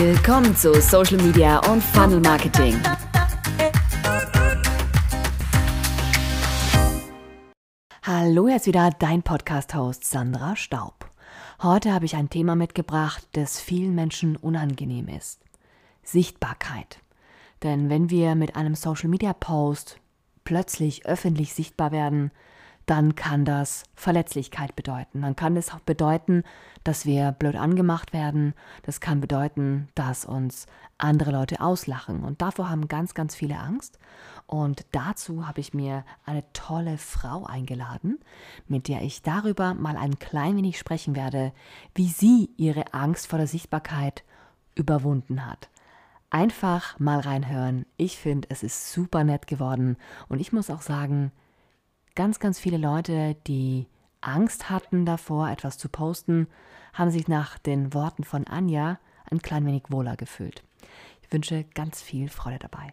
[0.00, 2.80] Willkommen zu Social Media und Funnel Marketing.
[8.04, 11.10] Hallo, jetzt wieder dein Podcast-Host Sandra Staub.
[11.64, 15.40] Heute habe ich ein Thema mitgebracht, das vielen Menschen unangenehm ist.
[16.04, 17.00] Sichtbarkeit.
[17.64, 19.98] Denn wenn wir mit einem Social Media Post
[20.44, 22.30] plötzlich öffentlich sichtbar werden,
[22.88, 25.20] dann kann das Verletzlichkeit bedeuten.
[25.20, 26.42] Dann kann es auch bedeuten,
[26.84, 28.54] dass wir blöd angemacht werden.
[28.82, 30.66] Das kann bedeuten, dass uns
[30.96, 32.24] andere Leute auslachen.
[32.24, 33.98] Und davor haben ganz, ganz viele Angst.
[34.46, 38.20] Und dazu habe ich mir eine tolle Frau eingeladen,
[38.68, 41.52] mit der ich darüber mal ein klein wenig sprechen werde,
[41.94, 44.24] wie sie ihre Angst vor der Sichtbarkeit
[44.74, 45.68] überwunden hat.
[46.30, 47.84] Einfach mal reinhören.
[47.98, 49.98] Ich finde, es ist super nett geworden.
[50.30, 51.32] Und ich muss auch sagen,
[52.18, 53.86] ganz, ganz viele Leute, die
[54.20, 56.48] Angst hatten davor, etwas zu posten,
[56.92, 58.98] haben sich nach den Worten von Anja
[59.30, 60.64] ein klein wenig wohler gefühlt.
[61.22, 62.92] Ich wünsche ganz viel Freude dabei.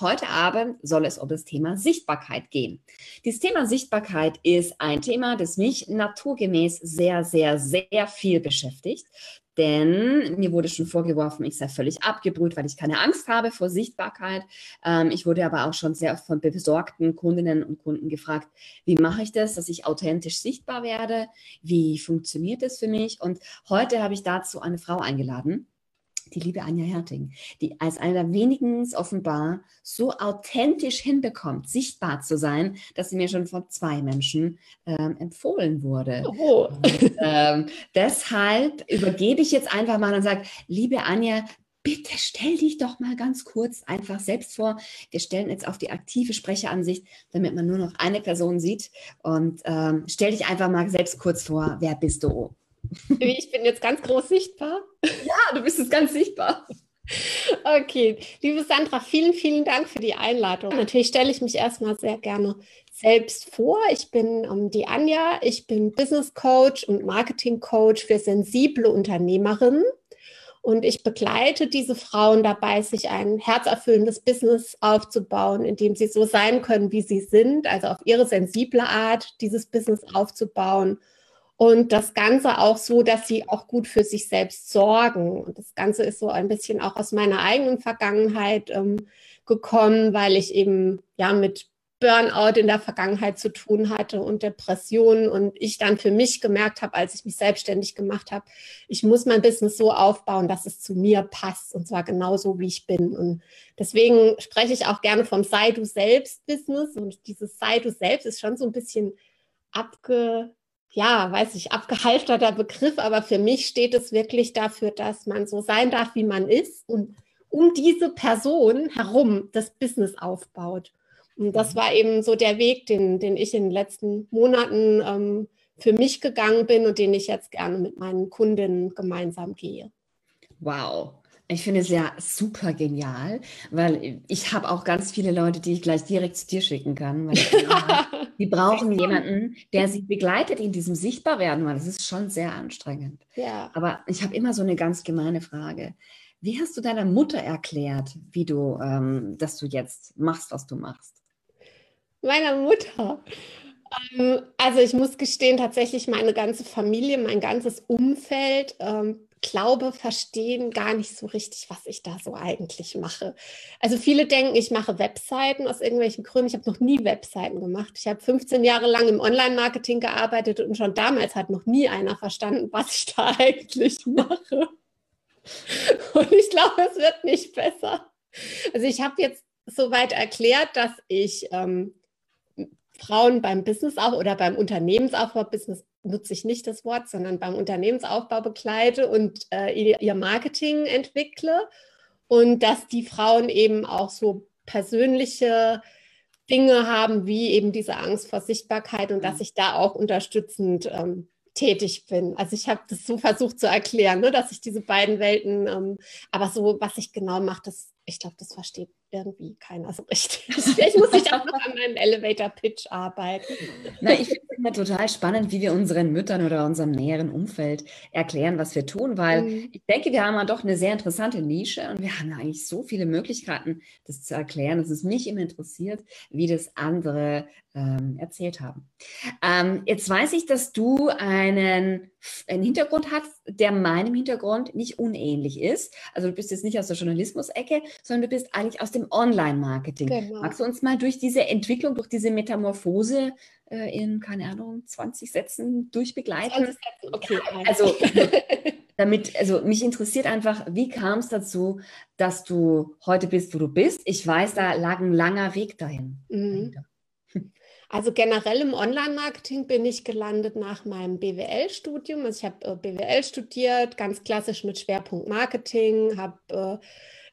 [0.00, 2.80] Heute Abend soll es um das Thema Sichtbarkeit gehen.
[3.24, 9.06] Dieses Thema Sichtbarkeit ist ein Thema, das mich naturgemäß sehr, sehr, sehr viel beschäftigt.
[9.56, 13.70] Denn mir wurde schon vorgeworfen, ich sei völlig abgebrüht, weil ich keine Angst habe vor
[13.70, 14.42] Sichtbarkeit.
[14.84, 18.48] Ähm, ich wurde aber auch schon sehr oft von besorgten Kundinnen und Kunden gefragt,
[18.84, 21.28] wie mache ich das, dass ich authentisch sichtbar werde?
[21.62, 23.20] Wie funktioniert das für mich?
[23.20, 25.68] Und heute habe ich dazu eine Frau eingeladen,
[26.32, 32.38] die liebe Anja Herting, die als einer der wenigen offenbar so authentisch hinbekommt, sichtbar zu
[32.38, 36.24] sein, dass sie mir schon von zwei Menschen ähm, empfohlen wurde.
[36.38, 36.68] Oh.
[36.68, 41.44] Und, ähm, deshalb übergebe ich jetzt einfach mal und sage, liebe Anja,
[41.84, 44.78] bitte stell dich doch mal ganz kurz einfach selbst vor.
[45.10, 48.90] Wir stellen jetzt auf die aktive Sprecheransicht, damit man nur noch eine Person sieht.
[49.22, 52.54] Und ähm, stell dich einfach mal selbst kurz vor, wer bist du?
[53.18, 54.80] Ich bin jetzt ganz groß sichtbar.
[55.02, 56.66] Ja, du bist jetzt ganz sichtbar.
[57.64, 60.74] Okay, liebe Sandra, vielen, vielen Dank für die Einladung.
[60.74, 62.56] Natürlich stelle ich mich erstmal sehr gerne
[62.92, 63.78] selbst vor.
[63.90, 68.86] Ich bin um, ähm, die Anja, ich bin Business Coach und Marketing Coach für sensible
[68.86, 69.84] Unternehmerinnen.
[70.62, 76.24] Und ich begleite diese Frauen dabei, sich ein herzerfüllendes Business aufzubauen, in dem sie so
[76.24, 80.98] sein können, wie sie sind, also auf ihre sensible Art dieses Business aufzubauen
[81.56, 85.40] und das Ganze auch so, dass sie auch gut für sich selbst sorgen.
[85.42, 89.06] Und das Ganze ist so ein bisschen auch aus meiner eigenen Vergangenheit ähm,
[89.46, 91.68] gekommen, weil ich eben ja mit
[92.00, 96.82] Burnout in der Vergangenheit zu tun hatte und Depressionen und ich dann für mich gemerkt
[96.82, 98.44] habe, als ich mich selbstständig gemacht habe,
[98.88, 102.66] ich muss mein Business so aufbauen, dass es zu mir passt und zwar genauso, wie
[102.66, 103.16] ich bin.
[103.16, 103.42] Und
[103.78, 108.26] deswegen spreche ich auch gerne vom Sei du selbst Business und dieses Sei du selbst
[108.26, 109.12] ist schon so ein bisschen
[109.70, 110.52] abge
[110.94, 115.60] ja, weiß ich, abgehalfterter Begriff, aber für mich steht es wirklich dafür, dass man so
[115.60, 117.16] sein darf, wie man ist und
[117.50, 120.92] um diese Person herum das Business aufbaut.
[121.36, 121.78] Und das mhm.
[121.78, 126.20] war eben so der Weg, den, den ich in den letzten Monaten ähm, für mich
[126.20, 129.90] gegangen bin und den ich jetzt gerne mit meinen Kundinnen gemeinsam gehe.
[130.60, 131.14] Wow.
[131.46, 133.40] Ich finde es ja super genial,
[133.70, 137.28] weil ich habe auch ganz viele Leute, die ich gleich direkt zu dir schicken kann.
[137.28, 137.34] Weil
[138.38, 143.26] die brauchen jemanden, der sie begleitet in diesem Sichtbarwerden, weil das ist schon sehr anstrengend.
[143.34, 143.70] Ja.
[143.74, 145.94] Aber ich habe immer so eine ganz gemeine Frage.
[146.40, 150.76] Wie hast du deiner Mutter erklärt, wie du, ähm, dass du jetzt machst, was du
[150.76, 151.22] machst?
[152.22, 153.22] Meiner Mutter.
[154.16, 160.70] Ähm, also ich muss gestehen, tatsächlich meine ganze Familie, mein ganzes Umfeld ähm, glaube, verstehen
[160.70, 163.34] gar nicht so richtig, was ich da so eigentlich mache.
[163.80, 166.48] Also viele denken, ich mache Webseiten aus irgendwelchen Gründen.
[166.48, 167.92] Ich habe noch nie Webseiten gemacht.
[167.96, 172.16] Ich habe 15 Jahre lang im Online-Marketing gearbeitet und schon damals hat noch nie einer
[172.16, 174.68] verstanden, was ich da eigentlich mache.
[176.14, 178.10] Und ich glaube, es wird nicht besser.
[178.72, 181.94] Also ich habe jetzt soweit erklärt, dass ich ähm,
[182.98, 187.54] Frauen beim Business auch oder beim Unternehmensaufbau, Business nutze ich nicht das Wort, sondern beim
[187.54, 191.68] Unternehmensaufbau begleite und äh, ihr Marketing entwickle
[192.28, 195.82] und dass die Frauen eben auch so persönliche
[196.50, 199.42] Dinge haben, wie eben diese Angst vor Sichtbarkeit und dass mhm.
[199.42, 202.36] ich da auch unterstützend ähm, tätig bin.
[202.36, 205.98] Also ich habe das so versucht zu erklären, ne, dass ich diese beiden Welten, ähm,
[206.30, 210.54] aber so, was ich genau mache, das, ich glaube, das versteht irgendwie keiner so richtig.
[210.54, 213.54] Vielleicht muss ich auch noch an meinem Elevator-Pitch arbeiten.
[214.00, 217.84] Na, ich finde es immer total spannend, wie wir unseren Müttern oder unserem näheren Umfeld
[218.12, 219.68] erklären, was wir tun, weil mhm.
[219.72, 222.66] ich denke, wir haben ja doch eine sehr interessante Nische und wir haben ja eigentlich
[222.66, 228.16] so viele Möglichkeiten, das zu erklären, dass es mich immer interessiert, wie das andere ähm,
[228.18, 228.88] erzählt haben.
[229.42, 232.10] Ähm, jetzt weiß ich, dass du einen,
[232.46, 235.94] einen Hintergrund hast, der meinem Hintergrund nicht unähnlich ist.
[236.14, 240.08] Also du bist jetzt nicht aus der Journalismus-Ecke, sondern du bist eigentlich aus dem Online-Marketing.
[240.08, 240.40] Genau.
[240.40, 243.32] Magst du uns mal durch diese Entwicklung, durch diese Metamorphose
[243.70, 246.64] äh, in, keine Ahnung, 20 Sätzen durchbegleiten?
[246.64, 247.38] 20 Sätze, okay.
[247.66, 247.94] Also
[248.96, 251.80] damit, also mich interessiert einfach, wie kam es dazu,
[252.16, 254.02] dass du heute bist, wo du bist?
[254.04, 256.18] Ich weiß, da lag ein langer Weg dahin.
[256.28, 256.74] Mhm.
[257.94, 262.24] Also generell im Online-Marketing bin ich gelandet nach meinem BWL-Studium.
[262.24, 266.84] Also ich habe äh, BWL studiert, ganz klassisch mit Schwerpunkt Marketing, habe äh,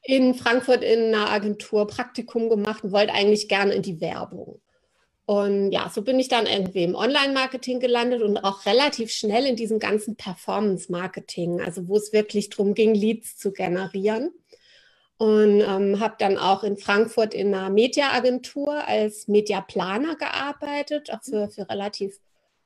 [0.02, 4.60] in Frankfurt in einer Agentur Praktikum gemacht und wollte eigentlich gerne in die Werbung.
[5.24, 9.54] Und ja, so bin ich dann irgendwie im Online-Marketing gelandet und auch relativ schnell in
[9.56, 14.32] diesem ganzen Performance-Marketing, also wo es wirklich darum ging, Leads zu generieren
[15.22, 21.48] und ähm, habe dann auch in Frankfurt in einer Mediaagentur als Mediaplaner gearbeitet, auch für,
[21.48, 22.18] für relativ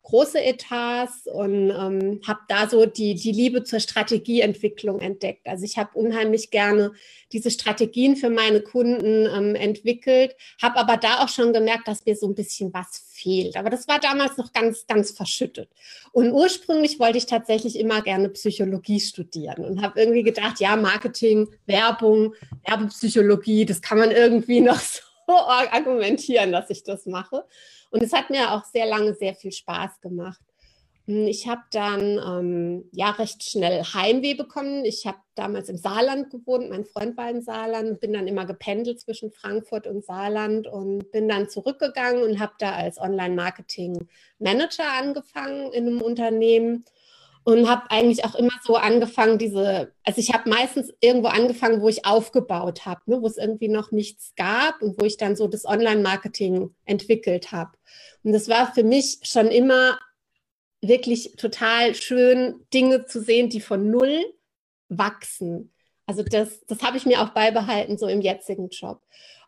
[0.07, 5.49] große Etats und ähm, habe da so die, die Liebe zur Strategieentwicklung entdeckt.
[5.49, 6.93] Also ich habe unheimlich gerne
[7.33, 12.15] diese Strategien für meine Kunden ähm, entwickelt, habe aber da auch schon gemerkt, dass mir
[12.15, 13.57] so ein bisschen was fehlt.
[13.57, 15.71] Aber das war damals noch ganz, ganz verschüttet.
[16.13, 21.49] Und ursprünglich wollte ich tatsächlich immer gerne Psychologie studieren und habe irgendwie gedacht, ja, Marketing,
[21.67, 22.33] Werbung,
[22.65, 25.01] Werbepsychologie, das kann man irgendwie noch so
[25.73, 27.45] argumentieren, dass ich das mache.
[27.91, 30.41] Und es hat mir auch sehr lange sehr viel Spaß gemacht.
[31.07, 34.85] Hm, ich habe dann ähm, ja recht schnell Heimweh bekommen.
[34.85, 39.01] Ich habe damals im Saarland gewohnt, mein Freund war im Saarland, bin dann immer gependelt
[39.01, 45.87] zwischen Frankfurt und Saarland und bin dann zurückgegangen und habe da als Online-Marketing-Manager angefangen in
[45.87, 46.85] einem Unternehmen
[47.47, 51.89] und habe eigentlich auch immer so angefangen, diese, also ich habe meistens irgendwo angefangen, wo
[51.89, 55.47] ich aufgebaut habe, ne, wo es irgendwie noch nichts gab und wo ich dann so
[55.47, 57.71] das Online-Marketing entwickelt habe.
[58.25, 59.97] Und das war für mich schon immer
[60.83, 64.25] wirklich total schön, Dinge zu sehen, die von null
[64.89, 65.73] wachsen.
[66.05, 69.03] Also das, das habe ich mir auch beibehalten, so im jetzigen Job.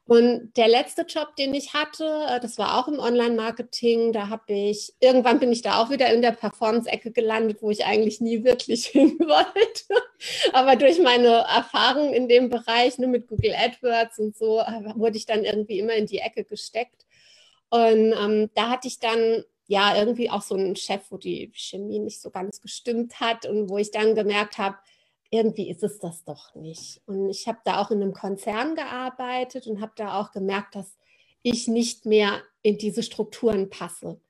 [0.08, 4.14] Und der letzte Job, den ich hatte, äh, das war auch im Online-Marketing.
[4.14, 7.84] Da habe ich, irgendwann bin ich da auch wieder in der Performance-Ecke gelandet, wo ich
[7.84, 10.02] eigentlich nie wirklich hin wollte.
[10.55, 15.19] Aber durch meine Erfahrung in dem Bereich, ne, mit Google AdWords und so, äh, wurde
[15.19, 17.05] ich dann irgendwie immer in die Ecke gesteckt.
[17.69, 21.99] Und ähm, da hatte ich dann ja irgendwie auch so einen Chef, wo die Chemie
[21.99, 24.78] nicht so ganz gestimmt hat und wo ich dann gemerkt habe,
[25.30, 27.02] irgendwie ist es das doch nicht.
[27.06, 30.96] Und ich habe da auch in einem Konzern gearbeitet und habe da auch gemerkt, dass
[31.42, 34.20] ich nicht mehr in diese Strukturen passe.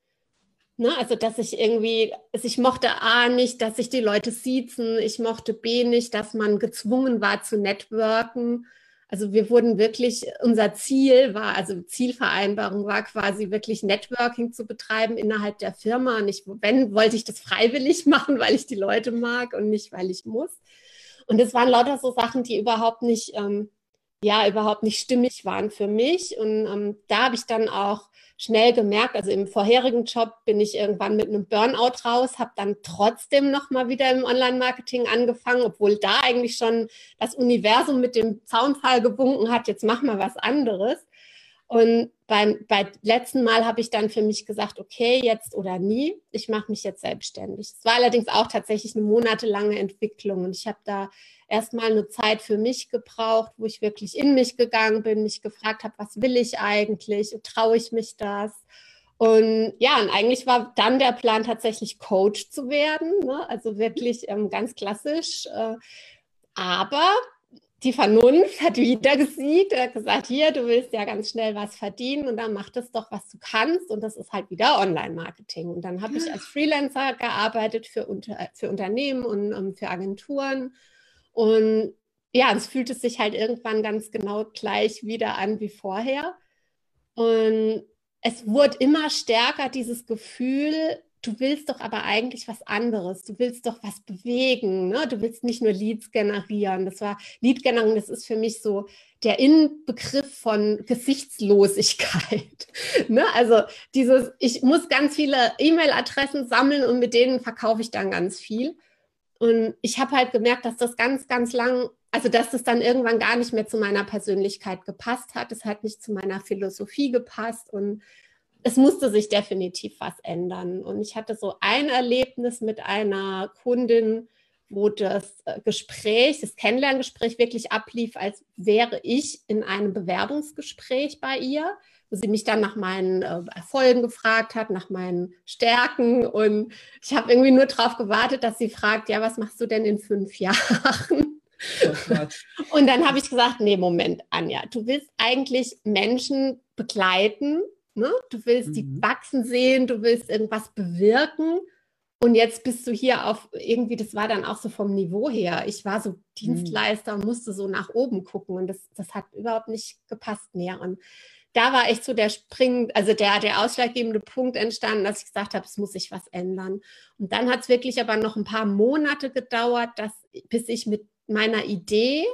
[0.76, 0.96] Ne?
[0.96, 5.18] Also, dass ich irgendwie, also ich mochte A nicht, dass sich die Leute siezen, ich
[5.18, 8.66] mochte B nicht, dass man gezwungen war zu networken.
[9.08, 15.16] Also wir wurden wirklich, unser Ziel war, also Zielvereinbarung war quasi wirklich Networking zu betreiben
[15.16, 16.18] innerhalb der Firma.
[16.18, 19.92] Und ich, wenn, wollte ich das freiwillig machen, weil ich die Leute mag und nicht,
[19.92, 20.50] weil ich muss.
[21.28, 23.70] Und es waren lauter so Sachen, die überhaupt nicht, ähm,
[24.24, 26.36] ja, überhaupt nicht stimmig waren für mich.
[26.38, 28.08] Und ähm, da habe ich dann auch
[28.38, 32.76] schnell gemerkt, also im vorherigen Job bin ich irgendwann mit einem Burnout raus, habe dann
[32.82, 36.88] trotzdem nochmal wieder im Online-Marketing angefangen, obwohl da eigentlich schon
[37.18, 41.04] das Universum mit dem Zaunfall gewunken hat, jetzt mach mal was anderes.
[41.68, 46.16] Und beim, beim letzten Mal habe ich dann für mich gesagt, okay, jetzt oder nie,
[46.30, 47.74] ich mache mich jetzt selbstständig.
[47.78, 51.10] Es war allerdings auch tatsächlich eine monatelange Entwicklung und ich habe da
[51.46, 55.84] erstmal eine Zeit für mich gebraucht, wo ich wirklich in mich gegangen bin, mich gefragt
[55.84, 58.52] habe, was will ich eigentlich, traue ich mich das?
[59.18, 63.46] Und ja, und eigentlich war dann der Plan tatsächlich Coach zu werden, ne?
[63.50, 65.46] also wirklich ähm, ganz klassisch.
[65.46, 65.74] Äh,
[66.54, 67.10] aber
[67.84, 71.76] die Vernunft hat wieder gesiegt und hat gesagt, hier, du willst ja ganz schnell was
[71.76, 73.90] verdienen und dann mach das doch, was du kannst.
[73.90, 75.68] Und das ist halt wieder Online-Marketing.
[75.68, 80.74] Und dann habe ich als Freelancer gearbeitet für, unter, für Unternehmen und um, für Agenturen.
[81.32, 81.94] Und
[82.32, 86.34] ja, es fühlte sich halt irgendwann ganz genau gleich wieder an wie vorher.
[87.14, 87.84] Und
[88.22, 93.22] es wurde immer stärker, dieses Gefühl, du willst doch aber eigentlich was anderes.
[93.22, 94.88] Du willst doch was bewegen.
[94.88, 95.06] Ne?
[95.08, 96.86] Du willst nicht nur Leads generieren.
[96.86, 98.88] Das war Lead generieren, das ist für mich so
[99.22, 102.68] der Inbegriff von Gesichtslosigkeit.
[103.08, 103.24] ne?
[103.34, 103.62] Also
[103.94, 108.76] dieses, ich muss ganz viele E-Mail-Adressen sammeln und mit denen verkaufe ich dann ganz viel.
[109.38, 113.18] Und ich habe halt gemerkt, dass das ganz, ganz lang, also dass das dann irgendwann
[113.18, 115.52] gar nicht mehr zu meiner Persönlichkeit gepasst hat.
[115.52, 118.02] Es hat nicht zu meiner Philosophie gepasst und
[118.62, 120.82] es musste sich definitiv was ändern.
[120.82, 124.28] Und ich hatte so ein Erlebnis mit einer Kundin,
[124.70, 131.38] wo das äh, Gespräch, das Kennenlerngespräch wirklich ablief, als wäre ich in einem Bewerbungsgespräch bei
[131.38, 131.70] ihr,
[132.10, 136.26] wo sie mich dann nach meinen äh, Erfolgen gefragt hat, nach meinen Stärken.
[136.26, 136.72] Und
[137.02, 139.98] ich habe irgendwie nur darauf gewartet, dass sie fragt, ja, was machst du denn in
[139.98, 141.40] fünf Jahren?
[142.70, 147.62] Oh und dann habe ich gesagt, nee, Moment, Anja, du willst eigentlich Menschen begleiten,
[147.98, 148.12] ne?
[148.30, 148.74] du willst mhm.
[148.74, 151.60] die wachsen sehen, du willst irgendwas bewirken
[152.20, 155.64] und jetzt bist du hier auf irgendwie, das war dann auch so vom Niveau her.
[155.66, 159.68] Ich war so Dienstleister und musste so nach oben gucken und das, das hat überhaupt
[159.68, 160.80] nicht gepasst mehr.
[160.80, 160.98] Und
[161.52, 165.54] da war echt so der Spring, also der, der ausschlaggebende Punkt entstanden, dass ich gesagt
[165.54, 166.80] habe, es muss sich was ändern.
[167.18, 170.12] Und dann hat es wirklich aber noch ein paar Monate gedauert, dass,
[170.48, 172.24] bis ich mit meiner Idee,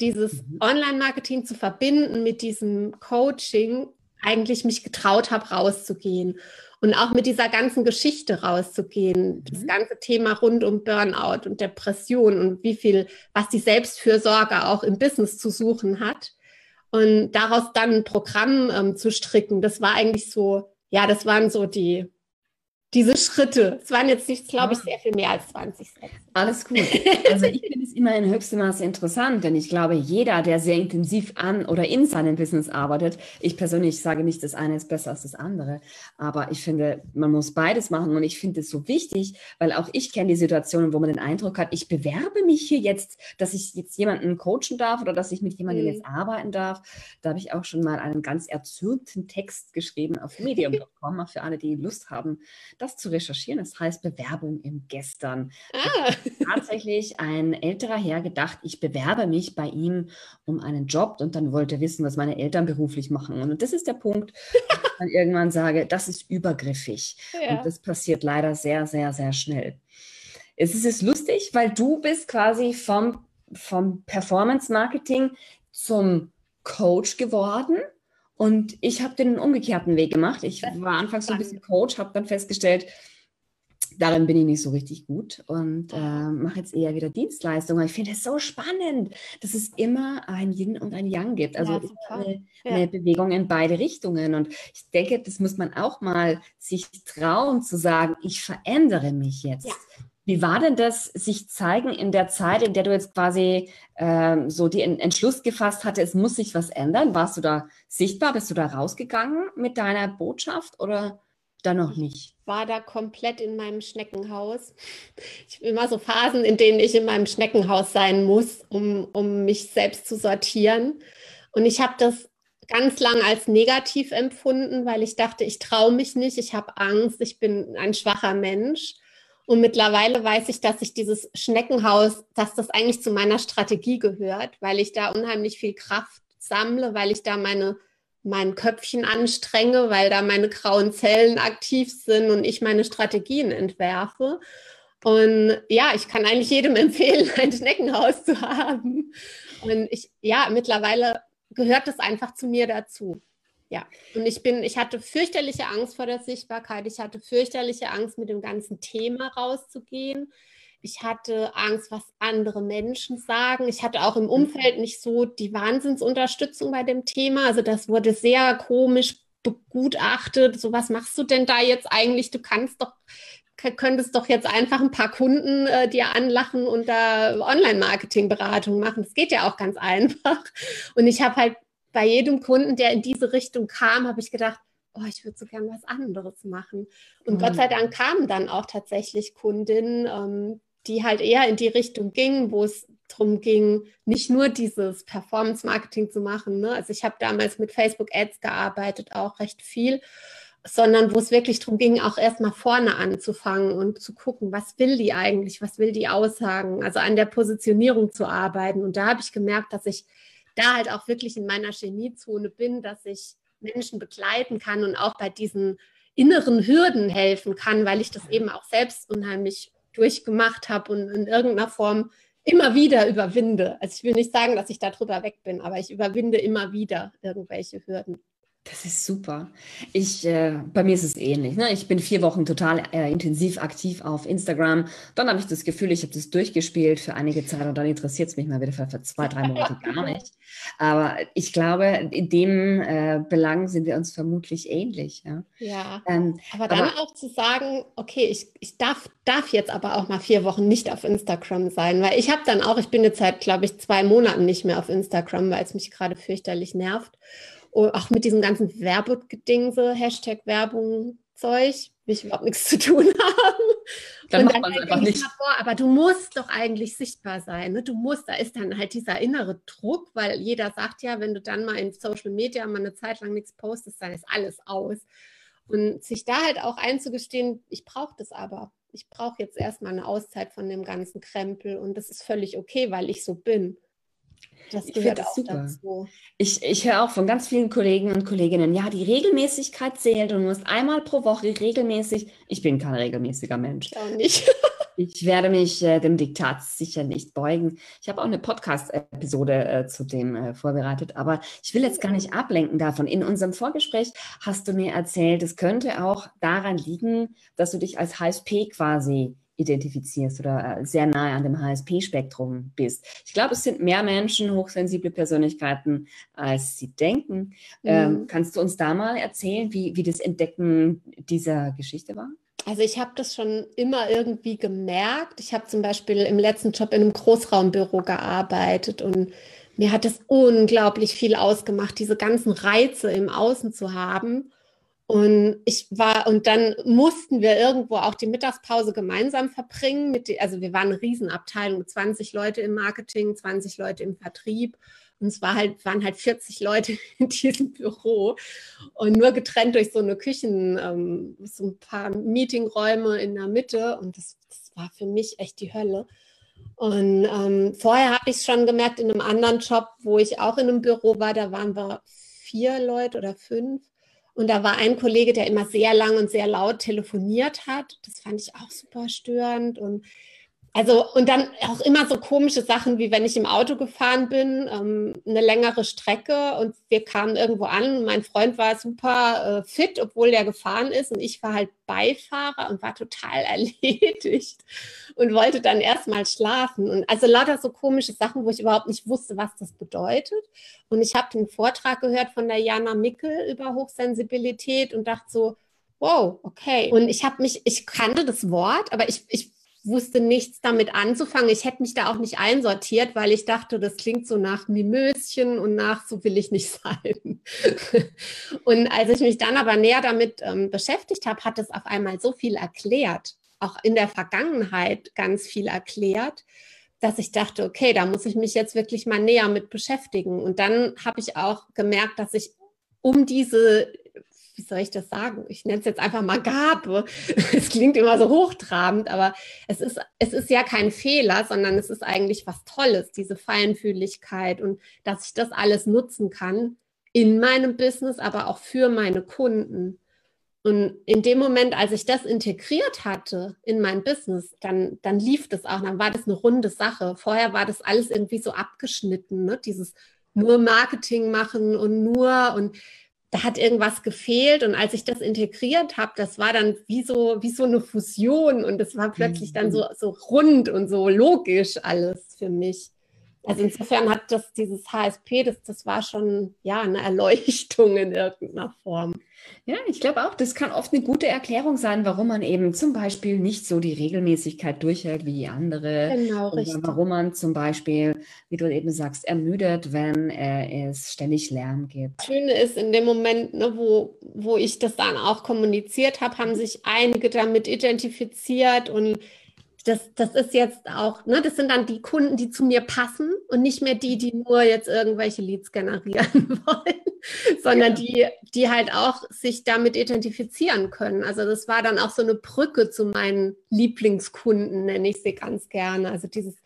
[0.00, 0.58] dieses mhm.
[0.60, 3.88] Online-Marketing zu verbinden mit diesem Coaching,
[4.22, 6.38] eigentlich mich getraut habe, rauszugehen
[6.80, 9.36] und auch mit dieser ganzen Geschichte rauszugehen.
[9.36, 9.44] Mhm.
[9.50, 14.82] Das ganze Thema rund um Burnout und Depression und wie viel, was die Selbstfürsorge auch
[14.82, 16.32] im Business zu suchen hat.
[16.90, 21.48] Und daraus dann ein Programm ähm, zu stricken, das war eigentlich so, ja, das waren
[21.48, 22.10] so die,
[22.92, 23.78] diese Schritte.
[23.82, 24.82] Es waren jetzt nicht, glaube ich, ah.
[24.82, 26.14] sehr viel mehr als 20 Sätze.
[26.34, 26.80] Alles gut.
[27.30, 30.76] Also ich finde es immer in höchstem Maße interessant, denn ich glaube, jeder, der sehr
[30.76, 35.10] intensiv an oder in seinem Business arbeitet, ich persönlich sage nicht, das eine ist besser
[35.10, 35.80] als das andere,
[36.16, 39.88] aber ich finde, man muss beides machen und ich finde es so wichtig, weil auch
[39.92, 43.54] ich kenne die Situationen, wo man den Eindruck hat, ich bewerbe mich hier jetzt, dass
[43.54, 45.92] ich jetzt jemanden coachen darf oder dass ich mit jemandem mhm.
[45.92, 46.82] jetzt arbeiten darf.
[47.22, 51.58] Da habe ich auch schon mal einen ganz erzürnten Text geschrieben auf medium.com, für alle,
[51.58, 52.40] die Lust haben,
[52.80, 53.58] das zu recherchieren.
[53.58, 55.52] Das heißt Bewerbung im Gestern.
[55.72, 56.12] Ah.
[56.54, 60.08] Tatsächlich ein älterer Herr gedacht, ich bewerbe mich bei ihm
[60.44, 63.40] um einen Job und dann wollte er wissen, was meine Eltern beruflich machen.
[63.42, 67.16] Und das ist der Punkt, wo ich dann irgendwann sage, das ist übergriffig.
[67.32, 67.58] Ja.
[67.58, 69.78] Und das passiert leider sehr, sehr, sehr schnell.
[70.56, 75.30] Es ist lustig, weil du bist quasi vom, vom Performance-Marketing
[75.70, 76.32] zum
[76.64, 77.78] Coach geworden
[78.40, 80.44] und ich habe den umgekehrten Weg gemacht.
[80.44, 82.86] Ich war anfangs so ein bisschen Coach, habe dann festgestellt,
[83.98, 87.84] darin bin ich nicht so richtig gut und äh, mache jetzt eher wieder Dienstleistungen.
[87.84, 91.58] Ich finde es so spannend, dass es immer ein Yin und ein Yang gibt.
[91.58, 92.70] Also ja, eine, ja.
[92.72, 94.34] eine, Bewegung in beide Richtungen.
[94.34, 99.42] Und ich denke, das muss man auch mal sich trauen zu sagen, ich verändere mich
[99.42, 99.66] jetzt.
[99.66, 99.74] Ja.
[100.30, 104.48] Wie war denn das, sich zeigen in der Zeit, in der du jetzt quasi ähm,
[104.48, 107.16] so den Entschluss gefasst hatte, es muss sich was ändern?
[107.16, 108.32] Warst du da sichtbar?
[108.32, 111.20] Bist du da rausgegangen mit deiner Botschaft oder
[111.64, 112.36] da noch nicht?
[112.38, 114.72] Ich war da komplett in meinem Schneckenhaus.
[115.48, 119.44] Ich habe immer so Phasen, in denen ich in meinem Schneckenhaus sein muss, um, um
[119.44, 121.00] mich selbst zu sortieren.
[121.50, 122.30] Und ich habe das
[122.68, 127.20] ganz lang als negativ empfunden, weil ich dachte, ich traue mich nicht, ich habe Angst,
[127.20, 128.94] ich bin ein schwacher Mensch.
[129.46, 134.56] Und mittlerweile weiß ich, dass ich dieses Schneckenhaus, dass das eigentlich zu meiner Strategie gehört,
[134.60, 137.76] weil ich da unheimlich viel Kraft sammle, weil ich da meine
[138.22, 144.40] mein Köpfchen anstrenge, weil da meine grauen Zellen aktiv sind und ich meine Strategien entwerfe.
[145.02, 149.12] Und ja, ich kann eigentlich jedem empfehlen, ein Schneckenhaus zu haben.
[149.62, 153.20] Und ich, ja, mittlerweile gehört das einfach zu mir dazu.
[153.70, 153.86] Ja,
[154.16, 156.88] und ich bin, ich hatte fürchterliche Angst vor der Sichtbarkeit.
[156.88, 160.32] Ich hatte fürchterliche Angst, mit dem ganzen Thema rauszugehen.
[160.82, 163.68] Ich hatte Angst, was andere Menschen sagen.
[163.68, 164.30] Ich hatte auch im mhm.
[164.30, 167.46] Umfeld nicht so die Wahnsinnsunterstützung bei dem Thema.
[167.46, 170.60] Also das wurde sehr komisch begutachtet.
[170.60, 172.32] So, was machst du denn da jetzt eigentlich?
[172.32, 172.92] Du kannst doch,
[173.76, 179.04] könntest doch jetzt einfach ein paar Kunden äh, dir anlachen und da Online-Marketing-Beratung machen.
[179.04, 180.42] Das geht ja auch ganz einfach.
[180.96, 181.56] Und ich habe halt
[181.92, 184.60] bei jedem Kunden, der in diese Richtung kam, habe ich gedacht,
[184.94, 186.86] oh, ich würde so gern was anderes machen.
[187.24, 187.38] Und mhm.
[187.38, 192.12] Gott sei Dank kamen dann auch tatsächlich Kundinnen, ähm, die halt eher in die Richtung
[192.12, 196.60] gingen, wo es darum ging, nicht nur dieses Performance-Marketing zu machen.
[196.60, 196.72] Ne?
[196.72, 200.00] Also ich habe damals mit Facebook-Ads gearbeitet, auch recht viel,
[200.66, 204.96] sondern wo es wirklich darum ging, auch erstmal vorne anzufangen und zu gucken, was will
[204.96, 208.82] die eigentlich, was will die aussagen, also an der Positionierung zu arbeiten.
[208.82, 210.04] Und da habe ich gemerkt, dass ich
[210.56, 215.16] da halt auch wirklich in meiner Geniezone bin, dass ich Menschen begleiten kann und auch
[215.18, 215.78] bei diesen
[216.14, 221.26] inneren Hürden helfen kann, weil ich das eben auch selbst unheimlich durchgemacht habe und in
[221.26, 222.10] irgendeiner Form
[222.44, 223.80] immer wieder überwinde.
[223.80, 227.12] Also ich will nicht sagen, dass ich darüber weg bin, aber ich überwinde immer wieder
[227.22, 228.18] irgendwelche Hürden.
[228.70, 229.48] Das ist super.
[229.92, 231.56] Ich, äh, bei mir ist es ähnlich.
[231.56, 231.72] Ne?
[231.72, 234.86] Ich bin vier Wochen total äh, intensiv aktiv auf Instagram.
[235.16, 238.28] Dann habe ich das Gefühl, ich habe das durchgespielt für einige Zeit und dann interessiert
[238.28, 240.32] es mich mal wieder für, für, zwei, drei Monate gar nicht.
[240.78, 245.24] Aber ich glaube, in dem äh, Belang sind wir uns vermutlich ähnlich.
[245.24, 249.70] Ja, ja ähm, aber dann aber, auch zu sagen, okay, ich, ich darf, darf jetzt
[249.70, 252.88] aber auch mal vier Wochen nicht auf Instagram sein, weil ich habe dann auch, ich
[252.88, 256.14] bin jetzt seit, glaube ich, zwei Monaten nicht mehr auf Instagram, weil es mich gerade
[256.14, 257.18] fürchterlich nervt.
[257.70, 261.74] Und auch mit diesem ganzen Werbegedingse, Hashtag Werbung, Zeug,
[262.04, 263.64] will ich überhaupt nichts zu tun haben.
[264.28, 265.22] Dann und macht man es einfach nicht.
[265.38, 267.72] Boah, aber du musst doch eigentlich sichtbar sein.
[267.72, 267.82] Ne?
[267.82, 271.40] Du musst, da ist dann halt dieser innere Druck, weil jeder sagt ja, wenn du
[271.40, 274.98] dann mal in Social Media mal eine Zeit lang nichts postest, dann ist alles aus.
[275.66, 278.72] Und sich da halt auch einzugestehen, ich brauche das aber.
[278.92, 282.90] Ich brauche jetzt erstmal eine Auszeit von dem ganzen Krempel und das ist völlig okay,
[282.90, 283.76] weil ich so bin.
[284.72, 285.54] Das ich finde das super.
[285.54, 286.08] Dazu.
[286.38, 290.42] Ich, ich höre auch von ganz vielen Kollegen und Kolleginnen, ja, die Regelmäßigkeit zählt und
[290.42, 292.30] du musst einmal pro Woche regelmäßig.
[292.46, 293.90] Ich bin kein regelmäßiger Mensch.
[294.18, 297.78] Ich auch ich werde mich äh, dem Diktat sicher nicht beugen.
[298.02, 302.12] Ich habe auch eine Podcast-Episode äh, zu dem äh, vorbereitet, aber ich will jetzt gar
[302.12, 303.06] nicht ablenken davon.
[303.06, 307.98] In unserem Vorgespräch hast du mir erzählt, es könnte auch daran liegen, dass du dich
[307.98, 313.06] als HSP quasi identifizierst oder äh, sehr nahe an dem HSP-Spektrum bist.
[313.26, 317.52] Ich glaube, es sind mehr Menschen, hochsensible Persönlichkeiten, als sie denken.
[317.84, 318.16] Ähm, mhm.
[318.20, 322.28] Ähm, kannst du uns da mal erzählen, wie, wie das Entdecken dieser Geschichte war?
[322.66, 325.40] Also ich habe das schon immer irgendwie gemerkt.
[325.40, 329.32] Ich habe zum Beispiel im letzten Job in einem Großraumbüro gearbeitet und
[329.76, 334.52] mir hat es unglaublich viel ausgemacht, diese ganzen Reize im Außen zu haben.
[335.10, 340.12] Und ich war, und dann mussten wir irgendwo auch die Mittagspause gemeinsam verbringen.
[340.12, 344.78] Mit also wir waren eine Riesenabteilung, 20 Leute im Marketing, 20 Leute im Vertrieb.
[345.18, 348.36] Und es war halt, waren halt 40 Leute in diesem Büro
[348.94, 353.98] und nur getrennt durch so eine Küchen, ähm, so ein paar Meetingräume in der Mitte.
[353.98, 356.06] Und das, das war für mich echt die Hölle.
[356.76, 360.56] Und ähm, vorher habe ich es schon gemerkt in einem anderen Job, wo ich auch
[360.56, 363.89] in einem Büro war, da waren wir vier Leute oder fünf.
[364.40, 367.98] Und da war ein Kollege, der immer sehr lang und sehr laut telefoniert hat.
[368.06, 369.78] Das fand ich auch super störend.
[369.78, 370.06] Und
[370.72, 374.68] also, und dann auch immer so komische Sachen, wie wenn ich im Auto gefahren bin,
[374.72, 379.98] ähm, eine längere Strecke und wir kamen irgendwo an mein Freund war super äh, fit,
[380.00, 384.60] obwohl der gefahren ist und ich war halt Beifahrer und war total erledigt
[385.16, 386.88] und wollte dann erstmal schlafen.
[386.88, 390.44] Und also lauter so komische Sachen, wo ich überhaupt nicht wusste, was das bedeutet.
[390.88, 395.56] Und ich habe den Vortrag gehört von der Jana Mickel über Hochsensibilität und dachte so,
[395.98, 396.92] wow, okay.
[396.92, 399.50] Und ich habe mich, ich kannte das Wort, aber ich, ich
[399.82, 401.48] wusste nichts damit anzufangen.
[401.48, 405.58] Ich hätte mich da auch nicht einsortiert, weil ich dachte, das klingt so nach Mimöschen
[405.58, 407.40] und nach so will ich nicht sein.
[408.64, 412.20] und als ich mich dann aber näher damit ähm, beschäftigt habe, hat es auf einmal
[412.20, 416.44] so viel erklärt, auch in der Vergangenheit ganz viel erklärt,
[417.00, 420.40] dass ich dachte, okay, da muss ich mich jetzt wirklich mal näher mit beschäftigen.
[420.40, 422.50] Und dann habe ich auch gemerkt, dass ich
[423.00, 423.90] um diese
[424.60, 425.46] wie soll ich das sagen?
[425.48, 427.06] Ich nenne es jetzt einfach mal Gabe.
[427.52, 429.34] Es klingt immer so hochtrabend, aber
[429.68, 434.60] es ist, es ist ja kein Fehler, sondern es ist eigentlich was Tolles, diese Feinfühligkeit
[434.60, 436.76] und dass ich das alles nutzen kann
[437.12, 439.98] in meinem Business, aber auch für meine Kunden.
[440.62, 445.48] Und in dem Moment, als ich das integriert hatte in mein Business, dann, dann lief
[445.48, 447.16] das auch, dann war das eine runde Sache.
[447.16, 449.58] Vorher war das alles irgendwie so abgeschnitten, ne?
[449.64, 449.94] dieses
[450.34, 452.76] nur Marketing machen und nur und
[453.30, 457.38] da hat irgendwas gefehlt und als ich das integriert habe, das war dann wie so,
[457.40, 459.94] wie so eine Fusion und es war plötzlich dann so, mhm.
[459.96, 462.90] so rund und so logisch alles für mich.
[463.44, 468.74] Also insofern hat das dieses HSP, das, das war schon ja eine Erleuchtung in irgendeiner
[468.82, 469.14] Form.
[469.64, 472.92] Ja, ich glaube auch, das kann oft eine gute Erklärung sein, warum man eben zum
[472.92, 476.12] Beispiel nicht so die Regelmäßigkeit durchhält wie andere.
[476.14, 476.76] Genau, richtig.
[476.76, 481.88] Oder warum man zum Beispiel, wie du eben sagst, ermüdet, wenn äh, es ständig Lärm
[481.88, 482.18] gibt.
[482.18, 486.38] Das Schöne ist, in dem Moment, ne, wo, wo ich das dann auch kommuniziert habe,
[486.38, 489.18] haben sich einige damit identifiziert und
[489.84, 493.32] das, das ist jetzt auch, ne, das sind dann die Kunden, die zu mir passen
[493.48, 497.00] und nicht mehr die, die nur jetzt irgendwelche Leads generieren wollen,
[497.62, 501.24] sondern die, die halt auch sich damit identifizieren können.
[501.24, 505.68] Also das war dann auch so eine Brücke zu meinen Lieblingskunden, nenne ich sie ganz
[505.70, 506.10] gerne.
[506.10, 506.56] Also dieses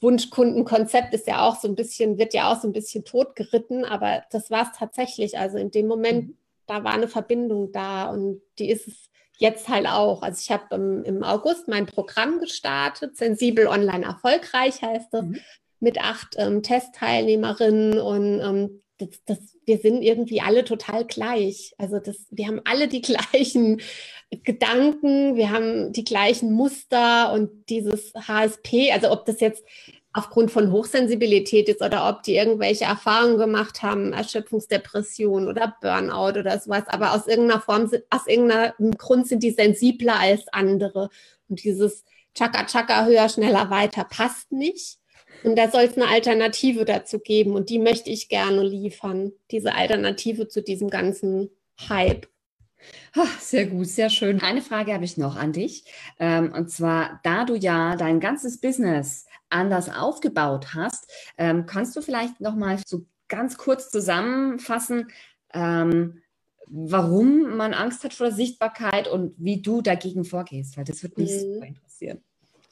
[0.00, 4.24] Wunschkundenkonzept ist ja auch so ein bisschen, wird ja auch so ein bisschen totgeritten, aber
[4.32, 5.38] das war es tatsächlich.
[5.38, 6.36] Also in dem Moment, mhm.
[6.66, 9.08] da war eine Verbindung da und die ist es
[9.38, 10.22] jetzt halt auch.
[10.22, 15.38] Also ich habe im, im, August mein Programm gestartet, Sensibel Online Erfolgreich heißt das, mhm.
[15.80, 21.72] mit acht ähm, Testteilnehmerinnen und ähm, das, das, wir sind irgendwie alle total gleich.
[21.78, 23.80] Also das, wir haben alle die gleichen
[24.42, 29.64] Gedanken, wir haben die gleichen Muster und dieses HSP, also ob das jetzt
[30.18, 36.58] aufgrund von Hochsensibilität ist oder ob die irgendwelche Erfahrungen gemacht haben, Erschöpfungsdepression oder Burnout oder
[36.58, 41.08] sowas, aber aus irgendeiner Form, aus irgendeinem Grund sind die sensibler als andere.
[41.48, 42.04] Und dieses
[42.34, 44.98] Chaka Chaka höher, schneller, weiter passt nicht.
[45.44, 49.74] Und da soll es eine Alternative dazu geben und die möchte ich gerne liefern, diese
[49.74, 51.50] Alternative zu diesem ganzen
[51.88, 52.26] Hype.
[53.14, 54.40] Ach, sehr gut, sehr schön.
[54.40, 55.84] Eine Frage habe ich noch an dich.
[56.18, 62.02] Ähm, und zwar, da du ja dein ganzes Business anders aufgebaut hast, ähm, kannst du
[62.02, 65.08] vielleicht noch mal so ganz kurz zusammenfassen,
[65.52, 66.22] ähm,
[66.66, 71.22] warum man Angst hat vor der Sichtbarkeit und wie du dagegen vorgehst, weil das würde
[71.22, 71.54] mich mhm.
[71.54, 72.20] super interessieren.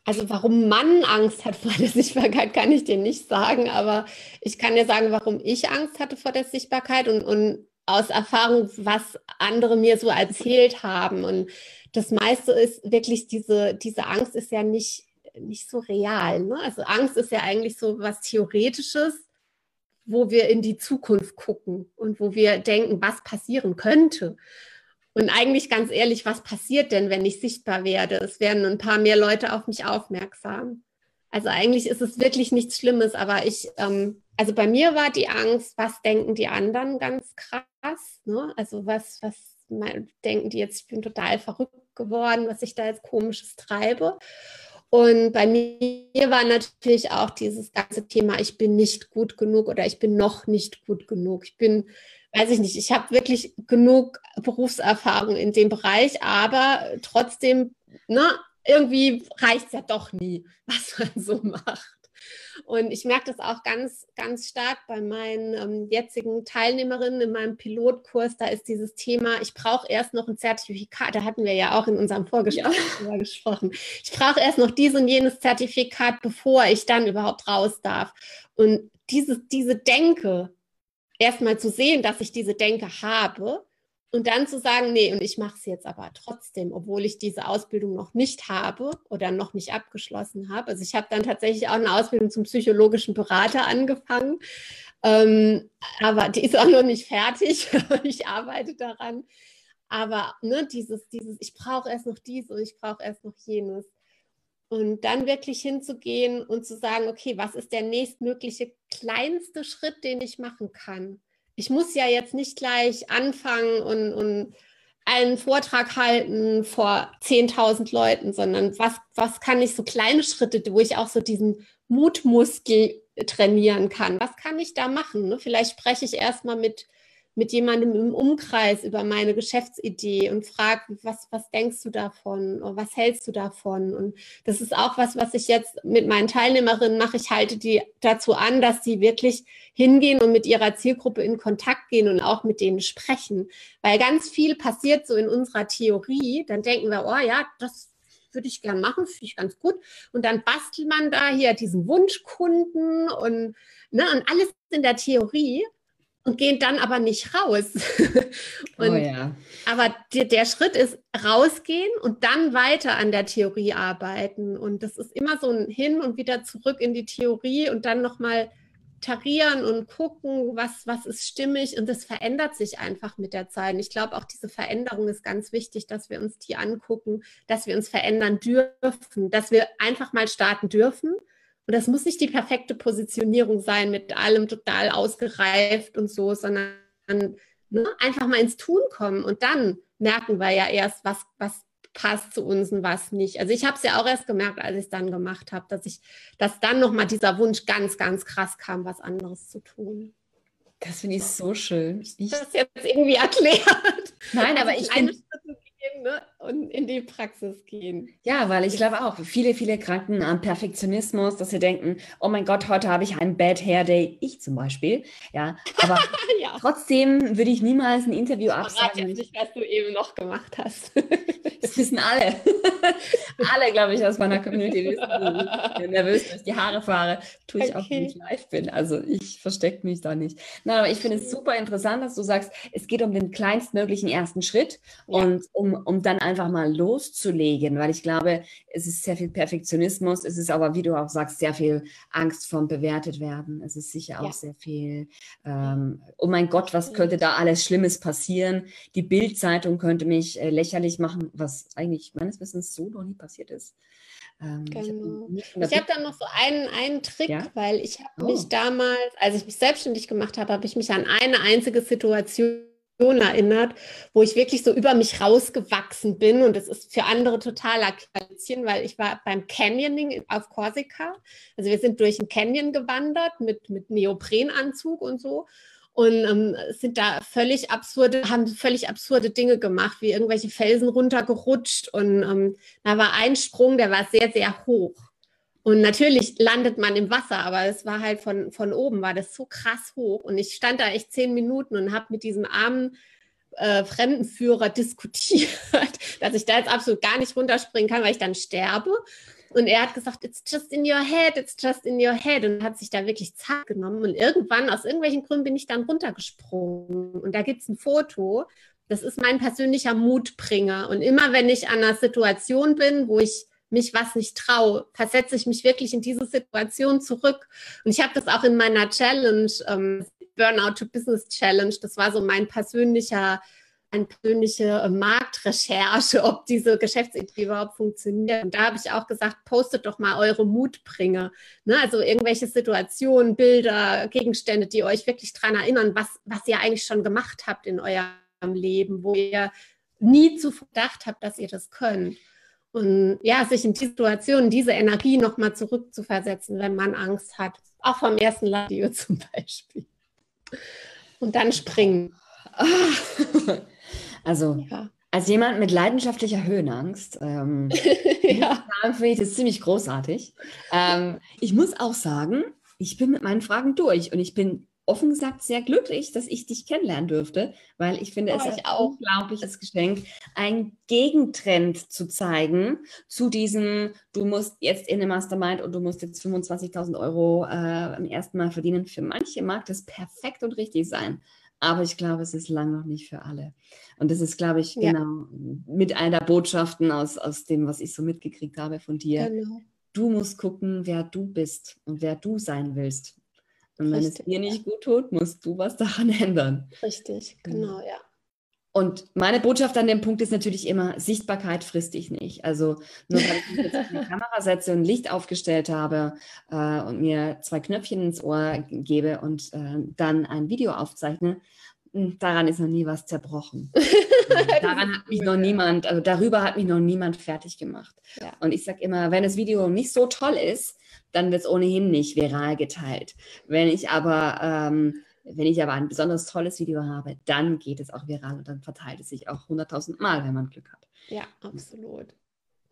[0.04, 4.06] Also warum man Angst hat vor der Sichtbarkeit, kann ich dir nicht sagen, aber
[4.40, 8.68] ich kann dir sagen, warum ich Angst hatte vor der Sichtbarkeit und, und aus Erfahrung,
[8.76, 11.24] was andere mir so erzählt haben.
[11.24, 11.50] Und
[11.92, 15.05] das meiste ist wirklich diese, diese Angst ist ja nicht,
[15.40, 16.40] nicht so real.
[16.40, 16.58] Ne?
[16.62, 19.14] Also Angst ist ja eigentlich so was Theoretisches,
[20.04, 24.36] wo wir in die Zukunft gucken und wo wir denken, was passieren könnte.
[25.14, 28.16] Und eigentlich ganz ehrlich, was passiert denn, wenn ich sichtbar werde?
[28.16, 30.82] Es werden ein paar mehr Leute auf mich aufmerksam.
[31.30, 35.28] Also eigentlich ist es wirklich nichts Schlimmes, aber ich, ähm, also bei mir war die
[35.28, 38.20] Angst, was denken die anderen ganz krass.
[38.24, 38.52] Ne?
[38.56, 39.56] Also was, was
[40.24, 44.18] denken die jetzt, ich bin total verrückt geworden, was ich da jetzt komisches treibe.
[44.90, 49.84] Und bei mir war natürlich auch dieses ganze Thema, ich bin nicht gut genug oder
[49.84, 51.44] ich bin noch nicht gut genug.
[51.44, 51.86] Ich bin
[52.36, 57.74] weiß ich nicht, ich habe wirklich genug Berufserfahrung in dem Bereich, aber trotzdem,
[58.08, 58.28] ne,
[58.66, 61.95] irgendwie reicht es ja doch nie, was man so macht.
[62.64, 67.56] Und ich merke das auch ganz, ganz stark bei meinen ähm, jetzigen Teilnehmerinnen in meinem
[67.56, 68.36] Pilotkurs.
[68.36, 71.14] Da ist dieses Thema, ich brauche erst noch ein Zertifikat.
[71.14, 73.16] Da hatten wir ja auch in unserem Vorgespräch ja.
[73.16, 73.72] gesprochen.
[74.02, 78.12] Ich brauche erst noch dieses und jenes Zertifikat, bevor ich dann überhaupt raus darf.
[78.54, 80.52] Und diese, diese Denke,
[81.18, 83.64] erstmal zu sehen, dass ich diese Denke habe
[84.12, 87.48] und dann zu sagen, nee, und ich mache es jetzt aber trotzdem, obwohl ich diese
[87.48, 90.68] Ausbildung noch nicht habe oder noch nicht abgeschlossen habe.
[90.68, 94.38] Also ich habe dann tatsächlich auch eine Ausbildung zum psychologischen Berater angefangen,
[95.02, 97.68] ähm, aber die ist auch noch nicht fertig.
[98.04, 99.24] ich arbeite daran.
[99.88, 103.86] Aber ne, dieses, dieses, ich brauche erst noch dies und ich brauche erst noch jenes.
[104.68, 110.20] Und dann wirklich hinzugehen und zu sagen, okay, was ist der nächstmögliche kleinste Schritt, den
[110.20, 111.20] ich machen kann?
[111.56, 114.54] Ich muss ja jetzt nicht gleich anfangen und, und
[115.06, 120.80] einen Vortrag halten vor 10.000 Leuten, sondern was, was kann ich so kleine Schritte, wo
[120.80, 124.20] ich auch so diesen Mutmuskel trainieren kann?
[124.20, 125.28] Was kann ich da machen?
[125.28, 125.38] Ne?
[125.38, 126.86] Vielleicht spreche ich erstmal mit
[127.36, 132.62] mit jemandem im Umkreis über meine Geschäftsidee und frage, was, was denkst du davon?
[132.62, 133.94] Oder was hältst du davon?
[133.94, 137.18] Und das ist auch was, was ich jetzt mit meinen Teilnehmerinnen mache.
[137.18, 139.44] Ich halte die dazu an, dass sie wirklich
[139.74, 143.50] hingehen und mit ihrer Zielgruppe in Kontakt gehen und auch mit denen sprechen.
[143.82, 146.46] Weil ganz viel passiert so in unserer Theorie.
[146.48, 147.90] Dann denken wir, oh ja, das
[148.32, 149.74] würde ich gern machen, finde ich ganz gut.
[150.12, 153.54] Und dann bastelt man da hier diesen Wunschkunden und,
[153.90, 155.66] ne, und alles in der Theorie
[156.26, 157.70] und gehen dann aber nicht raus.
[158.76, 159.34] und, oh ja.
[159.64, 164.56] Aber der, der Schritt ist rausgehen und dann weiter an der Theorie arbeiten.
[164.56, 168.02] Und das ist immer so ein Hin und wieder zurück in die Theorie und dann
[168.02, 168.50] nochmal
[169.00, 171.78] tarieren und gucken, was, was ist stimmig.
[171.78, 173.74] Und das verändert sich einfach mit der Zeit.
[173.74, 177.68] Und ich glaube, auch diese Veränderung ist ganz wichtig, dass wir uns die angucken, dass
[177.68, 181.14] wir uns verändern dürfen, dass wir einfach mal starten dürfen
[181.66, 186.74] und das muss nicht die perfekte Positionierung sein, mit allem total ausgereift und so, sondern
[187.08, 192.34] ne, einfach mal ins Tun kommen und dann merken wir ja erst, was, was passt
[192.34, 193.40] zu uns und was nicht.
[193.40, 195.86] Also ich habe es ja auch erst gemerkt, als ich es dann gemacht habe, dass
[195.86, 196.00] ich,
[196.38, 200.14] dass dann nochmal dieser Wunsch ganz, ganz krass kam, was anderes zu tun.
[200.78, 202.02] Das finde ich so schön.
[202.02, 204.14] Ich das jetzt irgendwie erklärt.
[204.34, 205.24] Nein, aber ich finde gehen
[206.02, 206.22] ne?
[206.38, 208.08] und in die Praxis gehen.
[208.22, 212.44] Ja, weil ich glaube auch, viele, viele kranken am Perfektionismus, dass sie denken, oh mein
[212.44, 215.04] Gott, heute habe ich einen Bad Hair Day, ich zum Beispiel.
[215.32, 215.98] Ja, aber
[216.40, 216.56] ja.
[216.60, 219.08] trotzdem würde ich niemals ein Interview absagen.
[219.08, 220.92] Ich nicht, was du eben noch gemacht hast.
[221.62, 222.36] das wissen alle.
[223.54, 227.64] alle, glaube ich, aus meiner Community wissen, dass ich nervös durch die Haare fahre, tue
[227.64, 227.78] ich okay.
[227.78, 228.70] auch, wenn ich live bin.
[228.70, 230.38] Also ich verstecke mich da nicht.
[230.64, 234.08] Nein, aber ich finde es super interessant, dass du sagst, es geht um den kleinstmöglichen
[234.08, 235.22] ersten Schritt ja.
[235.22, 240.24] und um um dann einfach mal loszulegen, weil ich glaube, es ist sehr viel Perfektionismus,
[240.24, 243.62] es ist aber, wie du auch sagst, sehr viel Angst vom bewertet werden.
[243.64, 244.32] Es ist sicher auch ja.
[244.32, 245.08] sehr viel,
[245.44, 248.66] ähm, oh mein Gott, was könnte da alles Schlimmes passieren?
[248.96, 253.52] Die Bildzeitung könnte mich äh, lächerlich machen, was eigentlich meines Wissens so noch nie passiert
[253.52, 253.76] ist.
[254.42, 255.28] Ähm, genau.
[255.30, 257.46] Ich habe hab dann noch so einen, einen Trick, ja?
[257.54, 258.24] weil ich habe oh.
[258.24, 262.64] mich damals, als ich mich selbstständig gemacht habe, habe ich mich an eine einzige Situation
[262.98, 263.74] erinnert,
[264.12, 266.42] wo ich wirklich so über mich rausgewachsen bin.
[266.42, 271.14] Und das ist für andere totaler Quätzchen, weil ich war beim Canyoning auf Korsika.
[271.56, 275.46] Also wir sind durch einen Canyon gewandert mit, mit Neoprenanzug und so
[275.96, 281.88] und ähm, sind da völlig absurde, haben völlig absurde Dinge gemacht, wie irgendwelche Felsen runtergerutscht.
[281.88, 284.92] Und ähm, da war ein Sprung, der war sehr, sehr hoch.
[285.66, 289.34] Und natürlich landet man im Wasser, aber es war halt von, von oben, war das
[289.34, 290.22] so krass hoch.
[290.22, 292.96] Und ich stand da echt zehn Minuten und habe mit diesem armen
[293.56, 295.48] äh, Fremdenführer diskutiert,
[296.20, 298.92] dass ich da jetzt absolut gar nicht runterspringen kann, weil ich dann sterbe.
[299.48, 302.44] Und er hat gesagt, it's just in your head, it's just in your head.
[302.44, 304.04] Und hat sich da wirklich Zeit genommen.
[304.04, 307.10] Und irgendwann, aus irgendwelchen Gründen, bin ich dann runtergesprungen.
[307.10, 308.44] Und da gibt es ein Foto.
[308.86, 310.88] Das ist mein persönlicher Mutbringer.
[310.90, 315.36] Und immer wenn ich an einer Situation bin, wo ich mich was nicht traue, versetze
[315.36, 317.48] ich mich wirklich in diese Situation zurück.
[317.84, 322.12] Und ich habe das auch in meiner Challenge, ähm, Burnout to Business Challenge, das war
[322.12, 323.40] so mein persönlicher
[323.90, 328.44] eine persönliche äh, Marktrecherche, ob diese Geschäftsidee überhaupt funktioniert.
[328.44, 331.32] Und da habe ich auch gesagt, postet doch mal eure Mutbringer.
[331.64, 331.76] Ne?
[331.80, 337.04] Also irgendwelche Situationen, Bilder, Gegenstände, die euch wirklich daran erinnern, was, was ihr eigentlich schon
[337.04, 339.52] gemacht habt in eurem Leben, wo ihr
[339.98, 342.16] nie zu gedacht habt, dass ihr das könnt.
[342.76, 347.54] Und ja, sich in die Situation, diese Energie nochmal zurückzuversetzen, wenn man Angst hat.
[347.78, 349.86] Auch vom ersten Radio zum Beispiel.
[351.18, 352.14] Und dann springen.
[354.24, 354.90] Also ja.
[355.12, 357.68] als jemand mit leidenschaftlicher Höhenangst, ähm,
[358.22, 358.64] ja.
[358.82, 360.34] finde ich das ziemlich großartig.
[360.72, 362.42] Ähm, ich muss auch sagen,
[362.78, 366.46] ich bin mit meinen Fragen durch und ich bin offen gesagt sehr glücklich, dass ich
[366.46, 372.08] dich kennenlernen durfte, weil ich finde, oh, es ist ein unglaubliches Geschenk, einen Gegentrend zu
[372.08, 377.44] zeigen zu diesem, du musst jetzt in eine Mastermind und du musst jetzt 25.000 Euro
[377.44, 378.86] äh, im ersten Mal verdienen.
[378.86, 381.20] Für manche mag das perfekt und richtig sein.
[381.58, 383.54] Aber ich glaube, es ist lang noch nicht für alle.
[383.98, 384.92] Und das ist, glaube ich, ja.
[384.92, 385.26] genau
[385.66, 389.30] mit einer der Botschaften aus, aus dem, was ich so mitgekriegt habe von dir.
[389.30, 389.60] Genau.
[389.92, 393.16] Du musst gucken, wer du bist und wer du sein willst.
[393.78, 396.70] Und wenn Richtig, es dir nicht gut tut, musst du was daran ändern.
[396.82, 398.00] Richtig, genau, ja.
[398.76, 402.44] Und meine Botschaft an dem Punkt ist natürlich immer, Sichtbarkeit frisst dich nicht.
[402.44, 402.76] Also
[403.08, 406.12] nur weil ich mich jetzt auf die Kamera setze und Licht aufgestellt habe
[406.50, 411.40] äh, und mir zwei Knöpfchen ins Ohr gebe und äh, dann ein Video aufzeichne,
[411.94, 413.72] hm, daran ist noch nie was zerbrochen.
[414.62, 417.94] daran hat mich noch niemand, also darüber hat mich noch niemand fertig gemacht.
[418.20, 418.32] Ja.
[418.40, 420.78] Und ich sage immer, wenn das Video nicht so toll ist,
[421.12, 423.14] dann wird es ohnehin nicht viral geteilt.
[423.46, 427.92] Wenn ich aber ähm, wenn ich aber ein besonders tolles Video habe, dann geht es
[427.92, 430.86] auch viral und dann verteilt es sich auch 100.000 Mal, wenn man Glück hat.
[431.08, 432.14] Ja, absolut.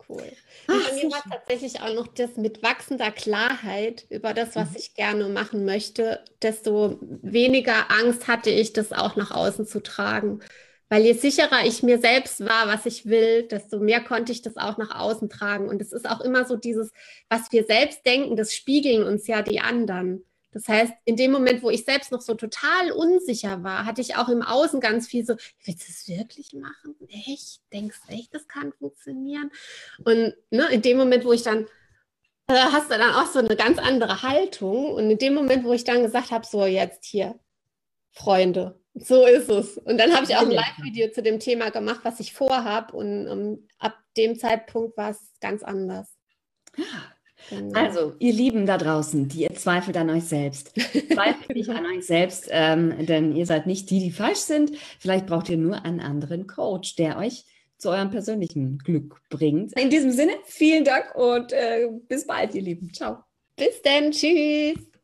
[0.07, 0.31] Cool.
[0.67, 4.75] Und bei mir war tatsächlich auch noch das mit wachsender Klarheit über das, was mhm.
[4.77, 10.41] ich gerne machen möchte, desto weniger Angst hatte ich, das auch nach außen zu tragen.
[10.89, 14.55] Weil je sicherer ich mir selbst war, was ich will, desto mehr konnte ich das
[14.57, 15.67] auch nach außen tragen.
[15.67, 16.91] Und es ist auch immer so dieses,
[17.27, 20.23] was wir selbst denken, das spiegeln uns ja die anderen.
[20.55, 24.15] Das heißt, in dem Moment, wo ich selbst noch so total unsicher war, hatte ich
[24.15, 26.95] auch im Außen ganz viel so, willst du es wirklich machen?
[27.09, 27.59] Echt?
[27.73, 29.51] Denkst du echt, das kann funktionieren?
[30.05, 31.65] Und ne, in dem Moment, wo ich dann,
[32.47, 34.93] äh, hast du dann auch so eine ganz andere Haltung.
[34.93, 37.37] Und in dem Moment, wo ich dann gesagt habe, so jetzt hier,
[38.11, 39.77] Freunde, so ist es.
[39.77, 42.95] Und dann habe ich auch ein Live-Video zu dem Thema gemacht, was ich vorhabe.
[42.95, 46.07] Und um, ähm, ab dem Zeitpunkt war es ganz anders.
[47.49, 47.79] Genau.
[47.79, 50.71] Also, ihr Lieben da draußen, die ihr zweifelt an euch selbst.
[51.13, 54.71] Zweifelt nicht an euch selbst, ähm, denn ihr seid nicht die, die falsch sind.
[54.99, 57.43] Vielleicht braucht ihr nur einen anderen Coach, der euch
[57.77, 59.77] zu eurem persönlichen Glück bringt.
[59.77, 62.91] In diesem Sinne, vielen Dank und äh, bis bald, ihr Lieben.
[62.93, 63.17] Ciao.
[63.57, 64.11] Bis dann.
[64.11, 64.94] Tschüss.